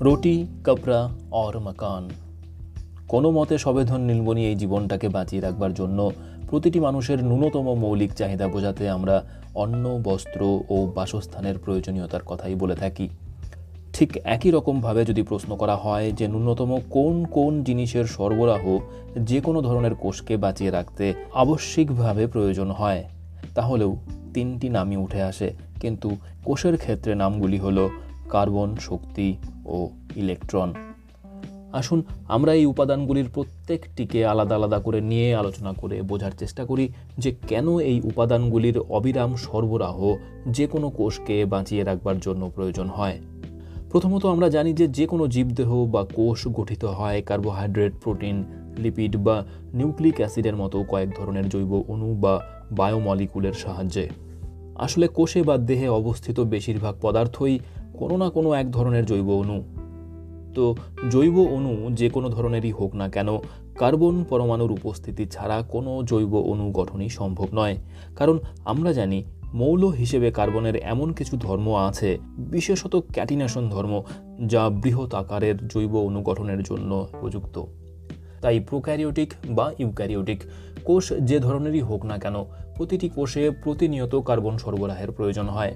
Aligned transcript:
রুটি, 0.00 0.46
কাপড়া 0.64 1.08
অর 1.30 1.60
মাকান। 1.60 2.10
কোনো 3.08 3.30
মতে 3.30 3.58
সবেধন 3.58 4.00
নীলমণি 4.00 4.46
এই 4.46 4.54
জীবনটাকে 4.54 5.08
বাঁচিয়ে 5.08 5.42
রাখবার 5.42 5.74
জন্য 5.74 6.10
প্রতিটি 6.50 6.80
মানুষের 6.80 7.24
ন্যূনতম 7.24 7.74
মৌলিক 7.74 8.14
চাহিদা 8.14 8.48
বোঝাতে 8.48 8.90
আমরা 8.90 9.24
অন্ন, 9.54 10.00
বস্ত্র 10.04 10.60
ও 10.70 10.92
বাসস্থানের 10.94 11.58
প্রয়োজনীয়তার 11.58 12.20
কথাই 12.26 12.54
বলে 12.54 12.74
থাকি। 12.74 13.08
ঠিক 13.92 14.16
একই 14.16 14.50
রকমভাবে 14.50 15.04
যদি 15.04 15.22
প্রশ্ন 15.22 15.56
করা 15.56 15.76
হয় 15.76 16.12
যে 16.12 16.28
ন্যূনতম 16.28 16.80
কোন 16.90 17.24
কোন 17.24 17.62
জিনিসের 17.62 18.04
সরবরাহ 18.04 18.78
যে 19.18 19.40
কোনো 19.40 19.62
ধরনের 19.62 19.94
কোষকে 19.94 20.36
বাঁচিয়ে 20.36 20.70
রাখতে 20.70 21.14
আবশ্যিকভাবে 21.34 22.26
প্রয়োজন 22.26 22.70
হয়, 22.70 23.04
তাহলেও 23.54 23.96
তিনটি 24.34 24.68
নামই 24.68 24.96
উঠে 24.96 25.22
আসে। 25.22 25.54
কিন্তু 25.80 26.16
কোষের 26.44 26.76
ক্ষেত্রে 26.76 27.14
নামগুলি 27.14 27.58
হলো 27.58 27.90
কার্বন, 28.30 28.76
শক্তি 28.76 29.36
ও 29.64 29.88
ইলেকট্রন। 30.16 30.72
আসুন, 31.72 32.02
আমরা 32.28 32.54
এই 32.54 32.66
উপাদানগুলির 32.66 33.28
প্রত্যেকটিকে 33.34 34.26
আলাদা 34.26 34.54
আলাদা 34.54 34.78
করে 34.78 35.00
নিয়ে 35.00 35.36
আলোচনা 35.36 35.72
করে 35.72 36.02
বোঝার 36.02 36.30
চেষ্টা 36.30 36.64
করি 36.64 36.88
যে 37.18 37.34
কেন 37.48 37.78
এই 37.78 38.00
উপাদানগুলির 38.00 38.78
অবিরাম 38.78 39.36
সরবরাহ 39.36 40.14
যে 40.48 40.66
কোনো 40.66 40.90
কোষকে 40.90 41.44
বাঁচিয়ে 41.44 41.84
রাখবার 41.84 42.18
জন্য 42.18 42.50
প্রয়োজন 42.54 42.86
হয়। 42.86 43.18
প্রথমত 43.90 44.26
আমরা 44.26 44.48
জানি 44.48 44.72
যে 44.72 44.88
যে 44.88 45.06
কোনো 45.06 45.28
জীবদেহ 45.28 45.84
বা 45.84 46.04
কোষ 46.04 46.48
গঠিত 46.48 46.84
হয় 46.84 47.22
কার্বোহাইড্রেট, 47.22 47.92
প্রোটিন, 48.02 48.44
লিপিড 48.78 49.16
বা 49.16 49.44
নিউক্লিক 49.74 50.14
অ্যাসিডের 50.16 50.56
মতো 50.56 50.84
কয়েক 50.88 51.08
ধরনের 51.16 51.48
জৈব 51.48 51.84
অণু 51.88 52.14
বা 52.14 52.40
বায়োমলিকুলের 52.72 53.52
সাহায্যে। 53.52 54.08
আসলে 54.74 55.08
কোষে 55.08 55.42
বা 55.42 55.56
দেহে 55.56 55.88
অবস্থিত 55.88 56.40
বেশিরভাগ 56.40 56.94
পদার্থই 57.02 57.58
কোনো 57.98 58.16
না 58.16 58.30
কোনো 58.30 58.52
এক 58.52 58.70
ধরনের 58.70 59.06
জৈব 59.06 59.30
অণু। 59.30 59.62
তো 60.54 60.76
জৈব 61.10 61.38
অণু 61.38 61.90
যে 61.90 62.08
কোনো 62.08 62.28
ধরনেরই 62.28 62.70
হোক 62.70 62.94
না 62.94 63.08
কেন, 63.08 63.28
কার্বন 63.78 64.24
পরমাণুর 64.28 64.72
উপস্থিতি 64.72 65.26
ছাড়া 65.26 65.62
কোনো 65.62 66.02
জৈব 66.02 66.36
অণু 66.36 66.70
গঠনই 66.70 67.08
সম্ভব 67.08 67.46
নয়। 67.54 67.76
কারণ 68.16 68.38
আমরা 68.64 68.92
জানি, 68.92 69.24
মৌল 69.54 69.88
হিসেবে 69.88 70.30
কার্বনের 70.30 70.76
এমন 70.76 71.12
কিছু 71.12 71.36
ধর্ম 71.36 71.76
আছে, 71.76 72.18
বিশেষত 72.38 72.96
ক্যাটিনেশন 73.12 73.68
ধর্ম, 73.68 74.02
যা 74.46 74.68
বৃহৎ 74.68 75.14
আকারের 75.14 75.68
জৈব 75.68 75.96
অণু 75.96 76.22
গঠনের 76.22 76.62
জন্য 76.62 77.08
উপযুক্ত। 77.20 77.62
তাই 78.40 78.60
প্রোক্যারিওটিক 78.60 79.32
বা 79.48 79.72
ইউক্যারিওটিক 79.78 80.42
কোষ 80.84 81.12
যে 81.20 81.38
ধরনেরই 81.38 81.80
হোক 81.80 82.04
না 82.04 82.18
কেন, 82.18 82.34
প্রতিটি 82.76 83.08
কোষে 83.08 83.50
প্রতিনিয়ত 83.50 84.14
কার্বন 84.14 84.56
সরবরাহের 84.58 85.12
প্রয়োজন 85.12 85.46
হয়। 85.46 85.74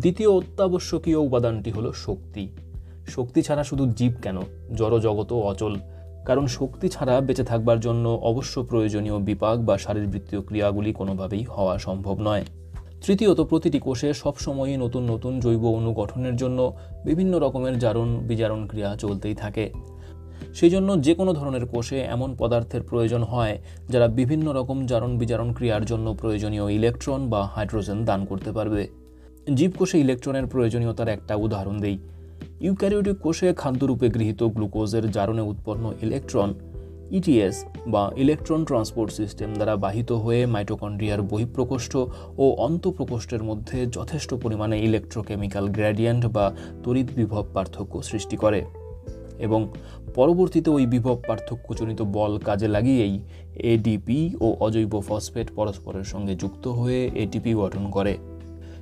দ্বিতীয় 0.00 0.28
অত্যাবশ্যকীয় 0.28 1.16
উপাদানটি 1.16 1.70
হলো 1.70 1.92
শক্তি। 1.92 2.48
শক্তি 3.06 3.42
ছাড়া 3.42 3.64
শুধু 3.64 3.86
জীব 3.86 4.12
কেন? 4.22 4.36
জড়জগতও 4.74 5.40
অচল। 5.40 5.76
কারণ 6.24 6.46
শক্তি 6.46 6.88
ছাড়া 6.88 7.20
বেঁচে 7.20 7.44
থাকবার 7.44 7.80
জন্য 7.80 8.08
অবশ্য 8.22 8.62
প্রয়োজনীয় 8.62 9.18
বিপাক 9.18 9.58
বা 9.58 9.78
শারীরবৃত্তীয় 9.78 10.42
ক্রিয়াগুলি 10.42 10.92
কোনোভাবেই 10.92 11.42
হওয়া 11.42 11.78
সম্ভব 11.78 12.16
নয়। 12.20 12.44
তৃতীয়ত, 13.06 13.40
প্রতিটি 13.40 13.78
কোষে 13.78 14.14
সবসময়ই 14.14 14.76
নতুন 14.76 15.10
নতুন 15.10 15.40
জৈব 15.40 15.66
অণু 15.66 15.92
গঠনের 15.92 16.36
জন্য 16.36 16.76
বিভিন্ন 17.04 17.38
রকমের 17.38 17.78
জারণ 17.78 18.16
বিজারণ 18.16 18.66
ক্রিয়া 18.66 18.96
চলতেই 18.96 19.34
থাকে। 19.34 19.72
সেই 20.54 20.70
জন্য 20.70 21.00
যে 21.00 21.14
কোনো 21.14 21.32
ধরনের 21.32 21.66
কোষে 21.66 22.00
এমন 22.00 22.36
পদার্থের 22.38 22.82
প্রয়োজন 22.82 23.22
হয়, 23.22 23.58
যারা 23.88 24.08
বিভিন্ন 24.08 24.52
রকম 24.52 24.86
জারণ 24.86 25.18
বিজারণ 25.18 25.52
ক্রিয়ার 25.52 25.84
জন্য 25.84 26.14
প্রয়োজনীয় 26.14 26.72
ইলেকট্রন 26.72 27.30
বা 27.30 27.50
হাইড্রোজেন 27.54 28.04
দান 28.04 28.24
করতে 28.24 28.52
পারবে। 28.52 29.03
জীবকোষে 29.54 30.00
ইলেকট্রনের 30.00 30.46
প্রয়োজনীয়তার 30.46 31.08
একটা 31.08 31.34
উদাহরণ 31.34 31.80
দেই। 31.80 31.98
ইউক্যারিওটিক 32.60 33.18
কোষে 33.18 33.54
খাদ্যরূপে 33.54 34.08
গৃহীত 34.08 34.42
গ্লুকোজের 34.42 35.10
জারণে 35.10 35.42
উৎপন্ন 35.42 35.92
ইলেকট্রন 36.02 36.54
ইটিএস 37.10 37.64
বা 37.86 38.10
ইলেকট্রন 38.16 38.64
ট্রান্সপোর্ট 38.64 39.12
সিস্টেম 39.12 39.54
দ্বারা 39.54 39.76
বাহিত 39.76 40.12
হয়ে 40.12 40.46
মাইটোকন্ড্রিয়ার 40.46 41.22
বহিঃপ্রকোষ্ঠ 41.22 41.96
ও 42.38 42.50
অন্তঃপ্রকোষ্ঠের 42.58 43.42
মধ্যে 43.42 43.86
যথেষ্ট 43.86 44.34
পরিমাণে 44.34 44.80
ইলেকট্রোকেমিক্যাল 44.80 45.68
গ্র্যাডিয়েন্ট 45.68 46.26
বা 46.26 46.54
তড়িৎ 46.84 47.06
বিভব 47.16 47.46
পার্থক্য 47.54 48.02
সৃষ্টি 48.02 48.36
করে 48.36 48.64
এবং 49.38 49.72
পরবর্তীতে 50.14 50.70
ওই 50.70 50.86
বিভব 50.86 51.22
পার্থক্যজনিত 51.26 52.02
বল 52.02 52.38
কাজে 52.38 52.68
লাগিয়েই 52.68 53.20
এডিপি 53.54 54.34
ও 54.40 54.56
অজৈব 54.60 55.00
ফসফেট 55.00 55.48
পরস্পরের 55.56 56.04
সঙ্গে 56.04 56.34
যুক্ত 56.34 56.68
হয়ে 56.68 57.10
এটিপি 57.14 57.54
গঠন 57.54 57.90
করে। 57.90 58.18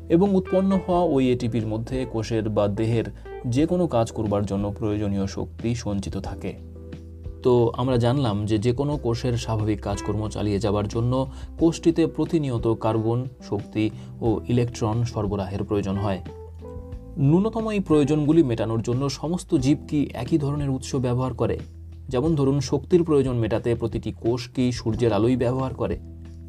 এবং 0.08 0.34
উৎপন্ন 0.34 0.80
হওয়া 0.88 1.02
ওই 1.02 1.32
এটিপির 1.32 1.66
মধ্যে 1.66 2.06
কোষের 2.12 2.48
বা 2.48 2.68
দেহের 2.68 3.04
যে 3.46 3.66
কোনো 3.66 3.86
কাজ 3.86 4.12
করবার 4.12 4.46
জন্য 4.46 4.72
প্রয়োজনীয় 4.78 5.26
শক্তি 5.26 5.74
সঞ্চিত 5.74 6.16
থাকে। 6.16 6.54
তো 7.42 7.72
আমরা 7.76 7.96
জানলাম 7.96 8.46
যে 8.46 8.58
যে 8.58 8.72
কোনো 8.72 8.96
কোষের 8.96 9.36
স্বাভাবিক 9.36 9.80
কাজকর্ম 9.80 10.28
চালিয়ে 10.28 10.58
যাবার 10.58 10.88
জন্য 10.88 11.30
কোষটিতে 11.58 12.06
প্রতিনিয়ত 12.06 12.74
কার্বন, 12.74 13.24
শক্তি 13.48 13.90
ও 14.20 14.40
ইলেকট্রন 14.48 15.04
সরবরাহের 15.04 15.64
প্রয়োজন 15.64 15.96
হয়। 15.96 16.18
ন্যূনতম 17.18 17.70
এই 17.70 17.80
প্রয়োজনগুলি 17.80 18.42
মেটানোর 18.42 18.82
জন্য 18.82 19.10
সমস্ত 19.10 19.54
জীব 19.54 19.78
কি 19.88 20.10
একই 20.12 20.38
ধরনের 20.38 20.70
উৎস 20.70 20.94
ব্যবহার 20.94 21.34
করে? 21.34 21.58
যেমন 22.08 22.34
ধরুন, 22.34 22.60
শক্তির 22.60 23.04
প্রয়োজন 23.04 23.32
মেটাতে 23.32 23.74
প্রতিটি 23.74 24.12
কোষ 24.12 24.48
কি 24.48 24.72
সূর্যের 24.72 25.12
আলোই 25.12 25.36
ব্যবহার 25.36 25.74
করে? 25.74 25.98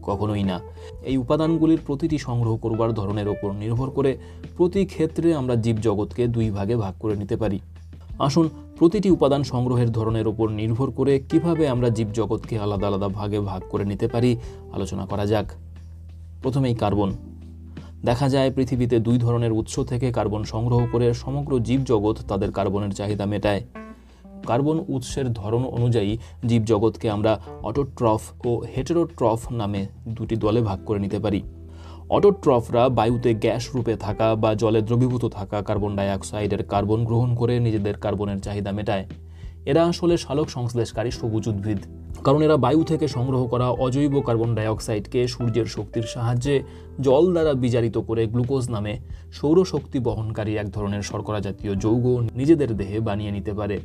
কখনোই 0.05 0.43
না। 0.43 0.59
এই 1.03 1.17
উপাদানগুলির 1.17 1.79
প্রতিটি 1.87 2.17
সংগ্রহ 2.17 2.55
করবার 2.55 2.93
ধরনের 2.93 3.27
ওপর 3.27 3.51
নির্ভর 3.51 3.89
করে 3.89 4.17
প্রতি 4.57 4.85
ক্ষেত্রে 4.85 5.35
আমরা 5.35 5.55
জীবজগৎকে 5.55 6.27
দুই 6.27 6.49
ভাগে 6.49 6.75
ভাগ 6.75 6.93
করে 6.99 7.15
নিতে 7.15 7.35
পারি। 7.35 7.59
আসুন, 8.19 8.49
প্রতিটি 8.77 9.09
উপাদান 9.09 9.43
সংগ্রহের 9.43 9.91
ধরনের 9.91 10.27
ওপর 10.27 10.49
নির্ভর 10.49 10.91
করে 10.91 11.19
কীভাবে 11.29 11.67
আমরা 11.67 11.89
জীবজগৎকে 11.89 12.59
আলাদা 12.59 12.87
আলাদা 12.87 13.07
ভাগে 13.07 13.39
ভাগ 13.39 13.61
করে 13.69 13.85
নিতে 13.85 14.07
পারি, 14.07 14.37
আলোচনা 14.73 15.05
করা 15.05 15.25
যাক। 15.25 15.51
প্রথমেই 16.41 16.75
কার্বন। 16.75 17.13
দেখা 18.05 18.29
যায় 18.29 18.51
পৃথিবীতে 18.51 18.99
দুই 18.99 19.17
ধরনের 19.17 19.51
উৎস 19.51 19.79
থেকে 19.79 20.11
কার্বন 20.11 20.43
সংগ্রহ 20.43 20.87
করে 20.91 21.13
সমগ্র 21.13 21.59
জীবজগৎ 21.59 22.17
তাদের 22.27 22.51
কার্বনের 22.51 22.91
চাহিদা 22.91 23.25
মেটায়। 23.25 23.61
কার্বন 24.45 24.77
উৎসের 24.87 25.27
ধরন 25.33 25.63
অনুযায়ী 25.77 26.11
জীবজগৎকে 26.45 27.07
আমরা 27.09 27.31
অটোট্রফ 27.63 28.21
ও 28.45 28.51
হেটেরোট্রফ 28.75 29.51
নামে 29.51 29.81
দুটি 30.07 30.35
দলে 30.35 30.61
ভাগ 30.61 30.79
করে 30.85 30.99
নিতে 30.99 31.19
পারি। 31.19 31.41
অটোট্রফরা 32.09 32.83
বায়ুতে 32.89 33.31
গ্যাস 33.33 33.63
রূপে 33.75 33.93
থাকা 33.95 34.27
বা 34.35 34.51
জলে 34.55 34.81
দ্রবীভূত 34.81 35.23
থাকা 35.25 35.57
কার্বন 35.61 35.91
ডাইঅক্সাইডের 35.95 36.61
কার্বন 36.63 36.99
গ্রহণ 37.03 37.29
করে 37.35 37.53
নিজেদের 37.59 37.95
কার্বনের 37.97 38.39
চাহিদা 38.39 38.71
মেটায়। 38.71 39.05
এরা 39.65 39.81
আসলে 39.85 40.15
সালোক 40.17 40.47
সংশ্লেষকারী 40.49 41.11
সবুজ 41.11 41.45
উদ্ভিদ, 41.47 41.79
কারণ 42.23 42.41
এরা 42.41 42.57
বায়ু 42.57 42.81
থেকে 42.83 43.05
সংগ্রহ 43.07 43.41
করা 43.47 43.67
অজৈব 43.85 44.13
কার্বন 44.27 44.49
ডাইঅক্সাইডকে 44.55 45.19
সূর্যের 45.27 45.65
শক্তির 45.65 46.05
সাহায্যে 46.13 46.55
জল 47.01 47.23
দ্বারা 47.31 47.53
বিজারিত 47.53 47.97
করে 47.97 48.23
গ্লুকোজ 48.27 48.63
নামে 48.69 48.93
সৌরশক্তি 49.31 49.99
বহনকারী 49.99 50.53
এক 50.57 50.67
ধরনের 50.71 51.01
শর্করা 51.01 51.39
জাতীয় 51.39 51.73
যৌগ 51.75 52.05
নিজেদের 52.35 52.69
দেহে 52.77 52.99
বানিয়ে 52.99 53.31
নিতে 53.31 53.53
পারে। 53.53 53.77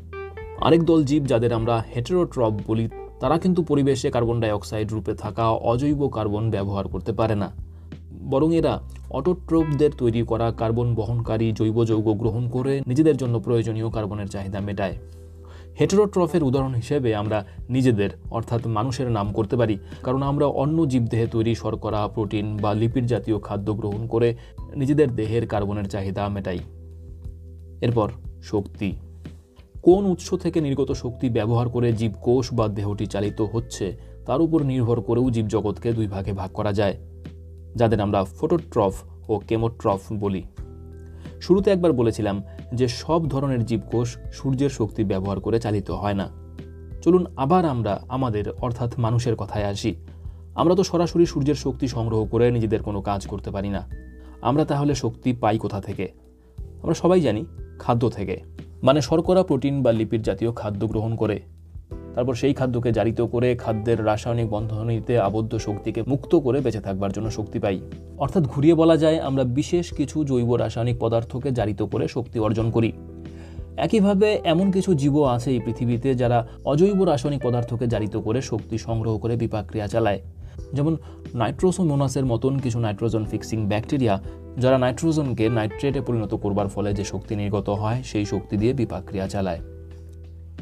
আরেক 0.60 0.82
দল 0.82 1.04
জীব 1.04 1.24
যাদের 1.24 1.52
আমরা 1.52 1.84
হেটেরোট্রপ 1.96 2.52
বলি, 2.66 2.88
তারা 3.20 3.38
কিন্তু 3.38 3.62
পরিবেশে 3.62 4.10
কার্বন 4.10 4.40
ডাইঅক্সাইড 4.40 4.92
রূপে 4.92 5.14
থাকা 5.14 5.50
অজৈব 5.50 6.08
কার্বন 6.08 6.50
ব্যবহার 6.50 6.88
করতে 6.88 7.12
পারে 7.12 7.34
না। 7.34 7.50
বরং 8.12 8.54
এরা 8.54 8.80
অটোট্রোপদের 9.10 9.90
তৈরি 9.98 10.22
করা 10.22 10.52
কার্বন 10.52 10.94
বহনকারী 10.94 11.52
জৈব 11.52 11.84
যৌগ 11.84 12.18
গ্রহণ 12.18 12.48
করে 12.48 12.80
নিজেদের 12.86 13.16
জন্য 13.16 13.40
প্রয়োজনীয় 13.40 13.90
কার্বনের 13.90 14.26
চাহিদা 14.26 14.60
মেটায়। 14.60 14.96
হেটেরোট্রফের 15.80 16.42
উদাহরণ 16.42 16.74
হিসেবে 16.74 17.14
আমরা 17.14 17.44
নিজেদের, 17.68 18.10
অর্থাৎ 18.30 18.66
মানুষের 18.66 19.10
নাম 19.10 19.32
করতে 19.32 19.56
পারি। 19.56 19.78
কারণ 20.02 20.22
আমরা 20.22 20.46
অন্য 20.46 20.88
জীবদেহে 20.88 21.26
তৈরি 21.26 21.54
শর্করা, 21.54 22.08
প্রোটিন 22.08 22.56
বা 22.56 22.74
লিপিড 22.74 23.06
জাতীয় 23.06 23.38
খাদ্য 23.38 23.74
গ্রহণ 23.74 24.06
করে 24.06 24.36
নিজেদের 24.76 25.14
দেহের 25.16 25.46
কার্বনের 25.46 25.84
চাহিদা 25.84 26.28
মেটাই। 26.28 26.58
এরপর 27.80 28.10
শক্তি। 28.42 28.96
কোন 29.82 30.06
উৎস 30.06 30.34
থেকে 30.34 30.60
নির্গত 30.60 30.92
শক্তি 30.92 31.30
ব্যবহার 31.30 31.68
করে 31.68 31.92
জীবকোষ 31.92 32.48
বা 32.52 32.68
দেহটি 32.68 33.06
চালিত 33.06 33.40
হচ্ছে, 33.40 33.96
তার 34.26 34.40
উপর 34.40 34.62
নির্ভর 34.62 35.00
করেও 35.00 35.30
জীবজগৎকে 35.30 35.92
দুই 35.92 36.06
ভাগে 36.06 36.32
ভাগ 36.32 36.50
করা 36.52 36.72
যায়, 36.72 36.96
যাদের 37.76 38.00
আমরা 38.00 38.24
ফোটোট্রফ 38.24 39.02
ও 39.30 39.38
কেমোট্রফ 39.38 40.00
বলি। 40.12 40.42
শুরুতে 41.40 41.70
একবার 41.70 41.92
বলেছিলাম 41.92 42.42
যে 42.74 42.88
সব 42.88 43.28
ধরনের 43.28 43.64
জীবকোষ 43.64 44.16
সূর্যের 44.32 44.70
শক্তি 44.70 45.04
ব্যবহার 45.04 45.40
করে 45.40 45.60
চালিত 45.60 45.90
হয় 45.90 46.14
না। 46.14 46.28
চলুন 47.02 47.26
আবার 47.36 47.64
আমরা 47.64 48.04
আমাদের, 48.08 48.50
অর্থাৎ 48.50 48.98
মানুষের 48.98 49.36
কথায় 49.36 49.64
আসি। 49.64 49.94
আমরা 50.54 50.74
তো 50.74 50.82
সরাসরি 50.82 51.26
সূর্যের 51.26 51.54
শক্তি 51.54 51.88
সংগ্রহ 51.88 52.24
করে 52.24 52.50
নিজেদের 52.50 52.82
কোনো 52.82 53.02
কাজ 53.02 53.26
করতে 53.26 53.50
পারি 53.50 53.68
না। 53.68 53.88
আমরা 54.42 54.64
তাহলে 54.64 54.94
শক্তি 54.94 55.32
পাই 55.32 55.58
কোথা 55.58 55.80
থেকে? 55.80 56.08
আমরা 56.82 56.94
সবাই 56.94 57.20
জানি 57.20 57.44
খাদ্য 57.78 58.10
থেকে। 58.10 58.57
মানে 58.82 59.00
শর্করা, 59.00 59.42
প্রোটিন 59.42 59.82
বা 59.82 59.92
লিপিড 59.92 60.22
জাতীয় 60.22 60.52
খাদ্য 60.52 60.86
গ্রহণ 60.86 61.16
করে। 61.16 61.40
তারপর 62.14 62.34
সেই 62.34 62.54
খাদ্যকে 62.54 62.92
জারিত 62.92 63.20
করে 63.20 63.54
খাদ্যের 63.54 64.06
রাসায়নিক 64.06 64.50
বন্ধনীতে 64.50 65.18
আবদ্ধ 65.18 65.56
শক্তিকে 65.56 66.02
মুক্ত 66.06 66.34
করে 66.34 66.60
বেঁচে 66.60 66.80
থাকবার 66.80 67.12
জন্য 67.12 67.30
শক্তি 67.30 67.58
পাই। 67.58 67.80
অর্থাৎ 68.18 68.42
ঘুরিয়ে 68.42 68.74
বলা 68.74 68.96
যায়, 68.96 69.20
আমরা 69.20 69.44
বিশেষ 69.44 69.94
কিছু 69.94 70.24
জৈব 70.24 70.54
রাসায়নিক 70.54 70.96
পদার্থকে 71.00 71.50
জারিত 71.50 71.82
করে 71.82 72.08
শক্তি 72.08 72.38
অর্জন 72.38 72.70
করি। 72.70 72.92
একইভাবে 73.76 74.40
এমন 74.44 74.70
কিছু 74.70 74.94
জীব 74.94 75.22
আছে 75.22 75.50
এই 75.50 75.60
পৃথিবীতে 75.60 76.14
যারা 76.14 76.48
অজৈব 76.64 77.04
রাসায়নিক 77.04 77.42
পদার্থকে 77.42 77.86
জারিত 77.86 78.16
করে 78.16 78.42
শক্তি 78.42 78.78
সংগ্রহ 78.78 79.18
করে 79.18 79.36
বিপাক্রিয়া 79.36 79.86
চালায়। 79.86 80.20
যেমন 80.72 80.96
নাইট্রোসোমোনাসের 81.34 82.24
মতন 82.24 82.58
কিছু 82.58 82.80
নাইট্রোজেন 82.80 83.24
ফিক্সিং 83.24 83.66
ব্যাকটেরিয়া 83.68 84.22
যারা 84.58 84.78
নাইট্রোজেনকে 84.78 85.48
নাইট্রেটে 85.48 86.00
পরিণত 86.00 86.34
করবার 86.34 86.68
ফলে 86.68 86.94
যে 86.94 87.04
শক্তি 87.04 87.36
নির্গত 87.36 87.68
হয়, 87.68 88.02
সেই 88.04 88.24
শক্তি 88.24 88.56
দিয়ে 88.56 88.72
বিপাক্রিয়া 88.72 89.28
চালায়। 89.28 89.60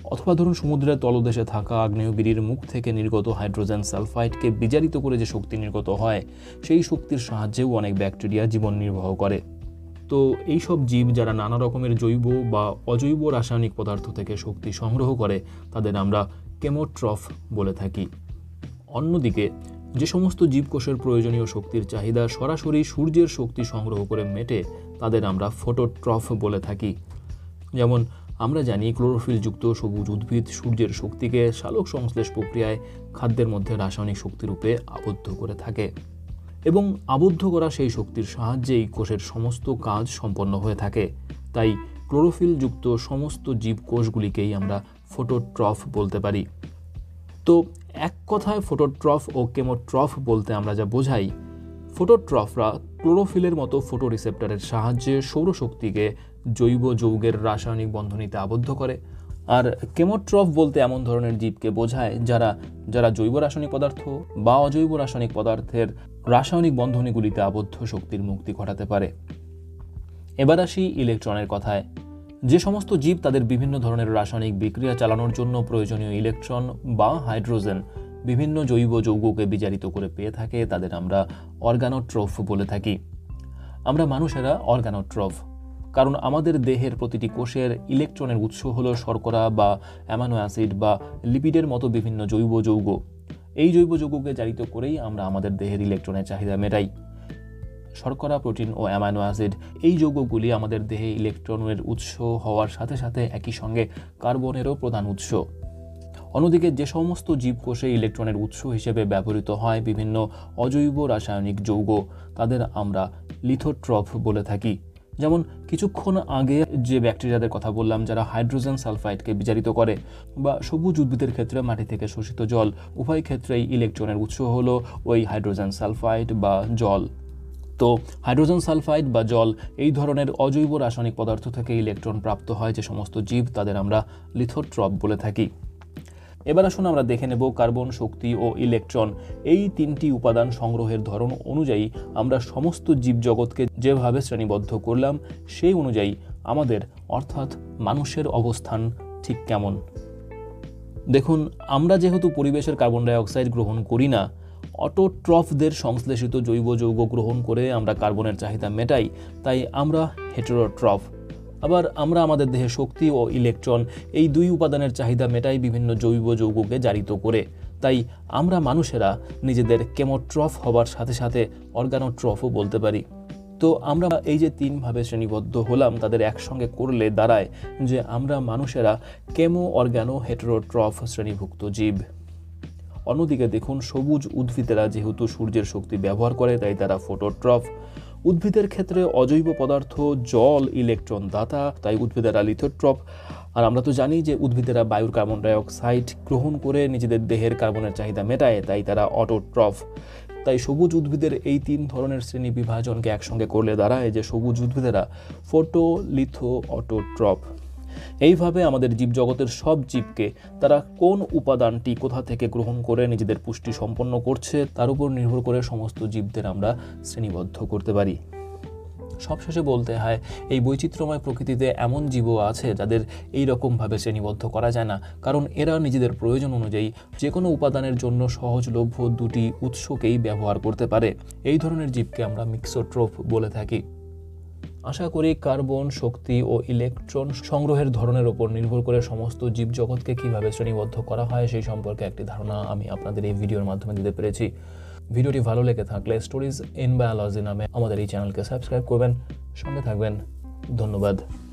অথবা 0.05 0.35
ধরুন 0.35 0.55
সমুদ্রের 0.55 0.97
তলদেশে 0.97 1.45
থাকা 1.45 1.83
আগ্নেয়গিরির 1.83 2.43
মুখ 2.43 2.59
থেকে 2.69 2.93
নির্গত 2.93 3.29
হাইড্রোজেন 3.29 3.83
সালফাইডকে 3.83 4.51
বিজারিত 4.51 4.97
করে 4.97 5.19
যে 5.19 5.27
শক্তি 5.27 5.57
নির্গত 5.57 5.89
হয়, 5.91 6.23
সেই 6.63 6.83
শক্তির 6.83 7.19
সাহায্যেও 7.19 7.75
অনেক 7.75 7.95
ব্যাকটেরিয়া 7.95 8.47
জীবন 8.47 8.75
নির্বাহ 8.75 9.15
করে। 9.15 9.41
তো 10.09 10.35
এই 10.47 10.61
সব 10.61 10.87
জীব 10.87 11.11
যারা 11.13 11.33
নানা 11.33 11.59
রকমের 11.59 11.97
জৈব 11.97 12.27
বা 12.51 12.75
অজৈব 12.87 13.29
রাসায়নিক 13.29 13.73
পদার্থ 13.77 14.11
থেকে 14.11 14.37
শক্তি 14.37 14.73
সংগ্রহ 14.73 15.15
করে, 15.15 15.41
তাদের 15.73 15.97
আমরা 15.97 16.31
কেমোট্রফ 16.61 17.21
বলে 17.55 17.73
থাকি। 17.73 18.07
অন্যদিকে 18.89 19.51
যে 19.97 20.07
সমস্ত 20.07 20.45
জীবকোষের 20.45 20.97
প্রয়োজনীয় 20.97 21.47
শক্তির 21.47 21.85
চাহিদা 21.85 22.29
সরাসরি 22.29 22.85
সূর্যের 22.85 23.27
শক্তি 23.27 23.65
সংগ্রহ 23.65 24.05
করে 24.05 24.25
মেটে, 24.25 24.65
তাদের 24.99 25.25
আমরা 25.25 25.51
ফোটোট্রফ 25.51 26.33
বলে 26.33 26.61
থাকি। 26.61 26.95
যেমন, 27.75 28.07
আমরা 28.39 28.63
জানি 28.63 28.93
ক্লোরোফিলযুক্ত 28.93 29.73
সবুজ 29.73 30.11
উদ্ভিদ 30.11 30.47
সূর্যের 30.47 30.89
শক্তিকে 30.89 31.53
সালোক 31.53 31.89
সংশ্লেষ 31.89 32.33
প্রক্রিয়ায় 32.35 32.79
খাদ্যের 33.15 33.49
মধ্যে 33.49 33.77
রাসায়নিক 33.77 34.19
শক্তিরূপে 34.19 34.79
আবদ্ধ 34.87 35.35
করে 35.35 35.55
থাকে 35.55 35.93
এবং 36.65 36.97
আবদ্ধ 37.07 37.47
করা 37.47 37.71
সেই 37.71 37.91
শক্তির 37.91 38.25
সাহায্যেই 38.25 38.87
কোষের 38.87 39.19
সমস্ত 39.19 39.75
কাজ 39.75 40.09
সম্পন্ন 40.09 40.59
হয়ে 40.59 40.75
থাকে। 40.75 41.13
তাই 41.55 41.77
ক্লোরোফিলযুক্ত 42.09 42.97
সমস্ত 42.97 43.51
জীবকোষগুলিকেই 43.51 44.55
আমরা 44.55 44.85
ফোটোট্রফ 45.11 45.77
বলতে 45.89 46.19
পারি। 46.19 46.47
তো 47.47 47.65
এক 47.95 48.13
কথায় 48.27 48.61
ফোটোট্রফ 48.61 49.37
ও 49.37 49.47
কেমোট্রফ 49.47 50.19
বলতে 50.19 50.55
আমরা 50.55 50.75
যা 50.75 50.85
বোঝাই 50.85 51.31
ফোটোট্রফরা 51.95 52.75
ক্লোরোফিলের 52.99 53.57
মতো 53.57 53.81
ফোটো 53.81 54.09
রিসেপ্টরের 54.09 54.59
সাহায্যে 54.59 55.23
সৌরশক্তিকে 55.23 56.17
জৈব 56.53 56.95
যৌগের 56.95 57.45
রাসায়নিক 57.45 57.93
বন্ধনীতে 57.93 58.39
আবদ্ধ 58.39 58.71
করে। 58.71 59.01
আর 59.47 59.77
কেমোট্রফ 59.97 60.47
বলতে 60.47 60.81
এমন 60.81 61.05
ধরনের 61.05 61.39
জীবকে 61.39 61.71
বোঝায় 61.71 62.19
যারা 62.19 62.59
যারা 62.89 63.11
জৈব 63.11 63.39
রাসায়নিক 63.39 63.75
পদার্থ 63.75 64.09
বা 64.37 64.57
অজৈব 64.57 64.97
রাসায়নিক 64.97 65.31
পদার্থের 65.35 65.89
রাসায়নিক 66.27 66.77
বন্ধনীগুলিতে 66.77 67.41
আবদ্ধ 67.43 67.85
শক্তির 67.85 68.23
মুক্তি 68.23 68.53
ঘটাতে 68.53 68.85
পারে। 68.85 69.13
এবার 70.39 70.61
আসি 70.61 70.83
ইলেকট্রনের 70.87 71.47
কথায়। 71.49 71.85
যে 72.45 72.59
সমস্ত 72.59 72.95
জীব 72.95 73.19
তাদের 73.23 73.45
বিভিন্ন 73.45 73.79
ধরনের 73.79 74.15
রাসায়নিক 74.15 74.59
বিক্রিয়া 74.59 74.95
চালানোর 74.95 75.33
জন্য 75.33 75.65
প্রয়োজনীয় 75.69 76.13
ইলেকট্রন 76.15 76.79
বা 76.85 77.19
হাইড্রোজেন 77.19 77.83
বিভিন্ন 78.25 78.65
জৈব 78.65 79.01
যৌগকে 79.01 79.47
বিজারিত 79.47 79.87
করে 79.87 80.09
পেয়ে 80.09 80.31
থাকে, 80.31 80.67
তাদের 80.67 80.95
আমরা 80.95 81.29
অর্গানোট্রফ 81.61 82.41
বলে 82.41 82.65
থাকি। 82.65 82.99
আমরা 83.85 84.07
মানুষেরা 84.07 84.55
অর্গানোট্রফ, 84.55 85.33
কারণ 85.93 86.15
আমাদের 86.15 86.63
দেহের 86.63 86.97
প্রতিটি 86.99 87.29
কোষের 87.29 87.79
ইলেকট্রনের 87.89 88.37
উৎস 88.37 88.67
হলো 88.67 88.95
শর্করা 88.95 89.51
বা 89.51 89.81
অ্যামানো 90.07 90.37
অ্যাসিড 90.37 90.75
বা 90.75 91.01
লিপিডের 91.25 91.67
মতো 91.67 91.89
বিভিন্ন 91.89 92.27
জৈব 92.27 92.61
যৌগ। 92.61 93.03
এই 93.55 93.73
জৈব 93.73 93.97
যৌগকে 93.97 94.35
জারিত 94.35 94.63
করেই 94.73 94.99
আমরা 94.99 95.25
আমাদের 95.25 95.57
দেহের 95.57 95.81
ইলেকট্রনের 95.81 96.25
চাহিদা 96.25 96.57
মেটাই। 96.57 96.89
শর্করা, 97.97 98.39
প্রোটিন 98.39 98.71
ও 98.77 98.83
অ্যামাইনো 98.83 99.21
অ্যাসিড 99.21 99.53
এই 99.83 99.97
যৌগগুলি 99.97 100.49
আমাদের 100.53 100.81
দেহে 100.87 101.11
ইলেকট্রনের 101.13 101.81
উৎস 101.85 102.21
হওয়ার 102.21 102.69
সাথে 102.69 102.97
সাথে 102.97 103.21
একই 103.33 103.53
সঙ্গে 103.53 103.89
কার্বনেরও 104.21 104.75
প্রধান 104.75 105.07
উৎস। 105.07 105.31
অন্যদিকে 106.35 106.71
যে 106.71 106.87
সমস্ত 106.87 107.33
জীবকোষে 107.33 107.95
ইলেকট্রনের 107.95 108.37
উৎস 108.37 108.67
হিসেবে 108.67 109.05
ব্যবহৃত 109.05 109.51
হয় 109.51 109.81
বিভিন্ন 109.81 110.29
অজৈব 110.57 111.07
রাসায়নিক 111.07 111.63
যৌগ, 111.63 111.91
তাদের 112.37 112.61
আমরা 112.75 113.13
লিথোট্রফ 113.43 114.17
বলে 114.17 114.43
থাকি। 114.43 114.79
যেমন 115.19 115.45
কিছুক্ষণ 115.69 116.17
আগে 116.17 116.65
যে 116.79 117.01
ব্যাকটেরিয়াদের 117.01 117.51
কথা 117.51 117.71
বললাম, 117.71 118.05
যারা 118.05 118.23
হাইড্রোজেন 118.25 118.77
সালফাইডকে 118.77 119.33
বিচারিত 119.33 119.69
করে 119.69 119.95
বা 120.37 120.53
সবুজ 120.63 121.01
উদ্ভিদের 121.01 121.31
ক্ষেত্রে 121.31 121.59
মাটি 121.61 121.85
থেকে 121.85 122.07
শোষিত 122.09 122.43
জল, 122.43 122.69
উভয় 122.97 123.23
ক্ষেত্রেই 123.23 123.65
ইলেকট্রনের 123.75 124.17
উৎস 124.17 124.41
হলো 124.41 124.75
ওই 125.05 125.25
হাইড্রোজেন 125.25 125.71
সালফাইড 125.71 126.33
বা 126.33 126.65
জল। 126.75 127.03
তো 127.79 127.99
হাইড্রোজেন 128.23 128.61
সালফাইড 128.61 129.07
বা 129.09 129.23
জল, 129.23 129.55
এই 129.77 129.91
ধরনের 129.91 130.31
অজৈব 130.31 130.77
রাসায়নিক 130.77 131.15
পদার্থ 131.17 131.49
থেকে 131.49 131.79
ইলেকট্রন 131.79 132.21
প্রাপ্ত 132.21 132.51
হয়, 132.51 132.73
যে 132.73 132.83
সমস্ত 132.83 133.19
জীব 133.19 133.47
তাদের 133.55 133.77
আমরা 133.77 134.07
লিথোট্রপ 134.35 134.91
বলে 134.93 135.17
থাকি। 135.17 135.51
এবার 136.45 136.67
আসুন 136.67 136.87
আমরা 136.87 137.03
দেখে 137.03 137.27
নেব 137.27 137.51
কার্বন, 137.51 137.91
শক্তি 137.91 138.35
ও 138.35 138.55
ইলেকট্রন। 138.57 139.15
এই 139.45 139.69
তিনটি 139.77 140.13
উপাদান 140.13 140.51
সংগ্রহের 140.51 141.05
ধরন 141.05 141.31
অনুযায়ী 141.45 141.91
আমরা 142.15 142.41
সমস্ত 142.41 142.91
জীবজগৎকে 142.91 143.67
যেভাবে 143.79 144.21
শ্রেণীবদ্ধ 144.21 144.71
করলাম, 144.77 145.19
সেই 145.49 145.75
অনুযায়ী 145.75 146.15
আমাদের 146.45 146.81
অর্থাৎ 147.09 147.57
মানুষের 147.79 148.27
অবস্থান 148.27 148.91
ঠিক 149.23 149.37
কেমন? 149.47 149.81
দেখুন, 151.09 151.51
আমরা 151.69 151.99
যেহেতু 151.99 152.31
পরিবেশের 152.37 152.77
কার্বন 152.77 153.05
ডাইঅক্সাইড 153.05 153.49
গ্রহণ 153.49 153.83
করি 153.83 154.09
না 154.09 154.46
অটোট্রফদের 154.79 155.71
সংশ্লেষিত 155.71 156.37
জৈব 156.37 156.75
যৌগ 156.75 157.09
গ্রহণ 157.11 157.43
করে 157.43 157.73
আমরা 157.73 157.95
কার্বনের 157.95 158.37
চাহিদা 158.37 158.69
মেটাই, 158.69 159.09
তাই 159.45 159.67
আমরা 159.73 160.11
হেটেরোট্রফ। 160.37 161.01
আবার 161.63 161.85
আমরা 161.97 162.23
আমাদের 162.23 162.51
দেহে 162.51 162.69
শক্তি 162.69 163.11
ও 163.11 163.31
ইলেকট্রন 163.31 163.85
এই 164.13 164.29
দুই 164.29 164.51
উপাদানের 164.51 164.93
চাহিদা 164.95 165.29
মেটাই 165.29 165.59
বিভিন্ন 165.59 165.95
জৈব 165.95 166.35
যৌগকে 166.35 166.79
জারিত 166.79 167.13
করে। 167.13 167.47
তাই 167.83 168.05
আমরা 168.29 168.61
মানুষেরা 168.61 169.19
নিজেদের 169.43 169.79
কেমোট্রফ 169.97 170.67
হবার 170.67 170.87
সাথে 170.87 171.13
সাথে 171.13 171.47
অর্গানোট্রফও 171.75 172.49
বলতে 172.49 172.79
পারি। 172.79 173.05
তো 173.61 173.75
আমরা 173.75 174.09
এই 174.25 174.39
যে 174.39 174.51
তিনভাবে 174.51 175.05
শ্রেণীবদ্ধ 175.05 175.57
হলাম, 175.57 175.97
তাদের 176.01 176.21
একসঙ্গে 176.21 176.69
করলে 176.69 177.11
দাঁড়ায় 177.11 177.49
যে 177.83 178.01
আমরা 178.01 178.41
মানুষেরা 178.41 179.01
কেমো 179.35 179.73
অর্গানো 179.73 180.19
হেটেরোট্রফ 180.19 181.05
শ্রেণীভুক্ত 181.05 181.65
জীব। 181.69 181.97
অন্যদিকে 183.07 183.47
দেখুন, 183.49 183.77
সবুজ 183.81 184.23
উদ্ভিদেরা 184.41 184.85
যেহেতু 184.89 185.25
সূর্যের 185.35 185.67
শক্তি 185.73 185.97
ব্যবহার 185.97 186.33
করে, 186.35 186.59
তাই 186.59 186.75
তারা 186.75 186.97
ফোটোট্রফ। 186.99 187.63
উদ্ভিদের 188.31 188.67
ক্ষেত্রে 188.69 189.01
অজৈব 189.05 189.49
পদার্থ, 189.59 189.95
জল, 190.33 190.63
ইলেকট্রন, 190.73 191.23
দাতা, 191.29 191.63
তাই 191.83 191.97
উদ্ভিদেরা 191.97 192.43
লিথোট্রপ 192.43 192.97
আর 193.57 193.65
আমরা 193.65 193.83
তো 193.83 193.91
জানি 193.93 194.17
যে 194.23 194.35
উদ্ভিদেরা 194.41 194.85
বায়ুর 194.85 195.13
কার্বন 195.13 195.39
ডাইঅক্সাইড 195.43 196.07
গ্রহণ 196.29 196.53
করে 196.59 196.81
নিজেদের 196.89 197.21
দেহের 197.27 197.55
কার্বনের 197.57 197.93
চাহিদা 197.93 198.23
মেটায়, 198.23 198.59
তাই 198.67 198.83
তারা 198.83 199.05
অটোট্রফ। 199.23 199.75
তাই 200.45 200.59
সবুজ 200.59 200.91
উদ্ভিদের 200.95 201.33
এই 201.51 201.59
তিন 201.59 201.81
ধরনের 201.87 202.21
শ্রেণি 202.21 202.51
বিভাজনকে 202.51 203.09
একসঙ্গে 203.09 203.47
করলে 203.47 203.73
দাঁড়ায় 203.77 204.11
যে 204.11 204.23
সবুজ 204.23 204.57
উদ্ভিদেরা 204.61 205.03
ফোটো 205.51 205.85
লিথো 206.17 206.63
অটোট্রপ 206.69 207.39
এইভাবে 208.21 208.65
আমাদের 208.65 208.97
জীবজগতের 208.97 209.47
সব 209.47 209.83
জীবকে 209.89 210.33
তারা 210.61 210.83
কোন 210.99 211.27
উপাদানটি 211.33 211.95
কোথা 211.95 212.23
থেকে 212.23 212.49
গ্রহণ 212.49 212.83
করে 212.83 213.07
নিজেদের 213.07 213.39
পুষ্টি 213.45 213.73
সম্পন্ন 213.73 214.21
করছে, 214.21 214.67
তার 214.75 214.91
উপর 214.91 215.11
নির্ভর 215.11 215.43
করে 215.43 215.63
সমস্ত 215.63 216.05
জীবদের 216.05 216.47
আমরা 216.47 216.79
শ্রেণীবদ্ধ 217.05 217.65
করতে 217.65 217.93
পারি। 217.93 218.19
সবশেষে 219.21 219.63
বলতে 219.63 219.97
হয়, 219.97 220.21
এই 220.49 220.61
বৈচিত্র্যময় 220.61 221.19
প্রকৃতিতে 221.19 221.75
এমন 221.77 222.07
জীবও 222.07 222.37
আছে 222.37 222.75
যাদের 222.75 223.01
এই 223.33 223.45
রকমভাবে 223.45 223.99
শ্রেণীবদ্ধ 223.99 224.47
করা 224.47 224.71
যায় 224.71 224.85
না, 224.85 225.01
কারণ 225.23 225.47
এরা 225.55 225.79
নিজেদের 225.79 226.13
প্রয়োজন 226.13 226.53
অনুযায়ী 226.53 226.93
যে 227.19 227.31
কোনো 227.31 227.49
উপাদানের 227.49 227.97
জন্য 227.97 228.29
সহজলভ্য 228.29 229.09
দুটি 229.09 229.53
উৎসকেই 229.63 230.19
ব্যবহার 230.19 230.59
করতে 230.59 230.87
পারে। 230.87 231.15
এই 231.45 231.59
ধরনের 231.59 231.93
জীবকে 231.93 232.25
আমরা 232.25 232.45
মিক্সোট্রোপ 232.45 233.11
বলে 233.29 233.51
থাকি। 233.51 233.83
আশা 234.87 235.09
করি 235.09 235.35
কার্বন, 235.35 235.91
শক্তি 235.91 236.43
ও 236.43 236.63
ইলেকট্রন 236.69 237.29
সংগ্রহের 237.31 237.93
ধরনের 237.93 238.27
ওপর 238.27 238.49
নির্ভর 238.51 238.83
করে 238.83 239.03
সমস্ত 239.03 239.45
জীবজগৎকে 239.45 240.15
কীভাবে 240.15 240.53
শ্রেণীবদ্ধ 240.53 241.01
করা 241.01 241.25
হয় 241.25 241.47
সেই 241.47 241.63
সম্পর্কে 241.63 242.05
একটি 242.05 242.25
ধারণা 242.25 242.55
আমি 242.55 242.89
আপনাদের 242.91 243.25
এই 243.25 243.33
ভিডিওর 243.33 243.65
মাধ্যমে 243.65 243.95
দিতে 243.95 244.11
পেরেছি। 244.11 244.51
ভিডিওটি 245.13 245.41
ভালো 245.41 245.63
লেগে 245.63 245.85
থাকলে 245.85 246.21
স্টোরিজ 246.21 246.63
ইন 246.77 246.99
বায়োলজি 246.99 247.41
নামে 247.41 247.67
আমাদের 247.73 247.99
এই 247.99 248.07
চ্যানেলকে 248.07 248.45
সাবস্ক্রাইব 248.45 248.85
করবেন। 248.85 249.15
সঙ্গে 249.57 249.81
থাকবেন। 249.81 250.19
ধন্যবাদ। 250.77 251.46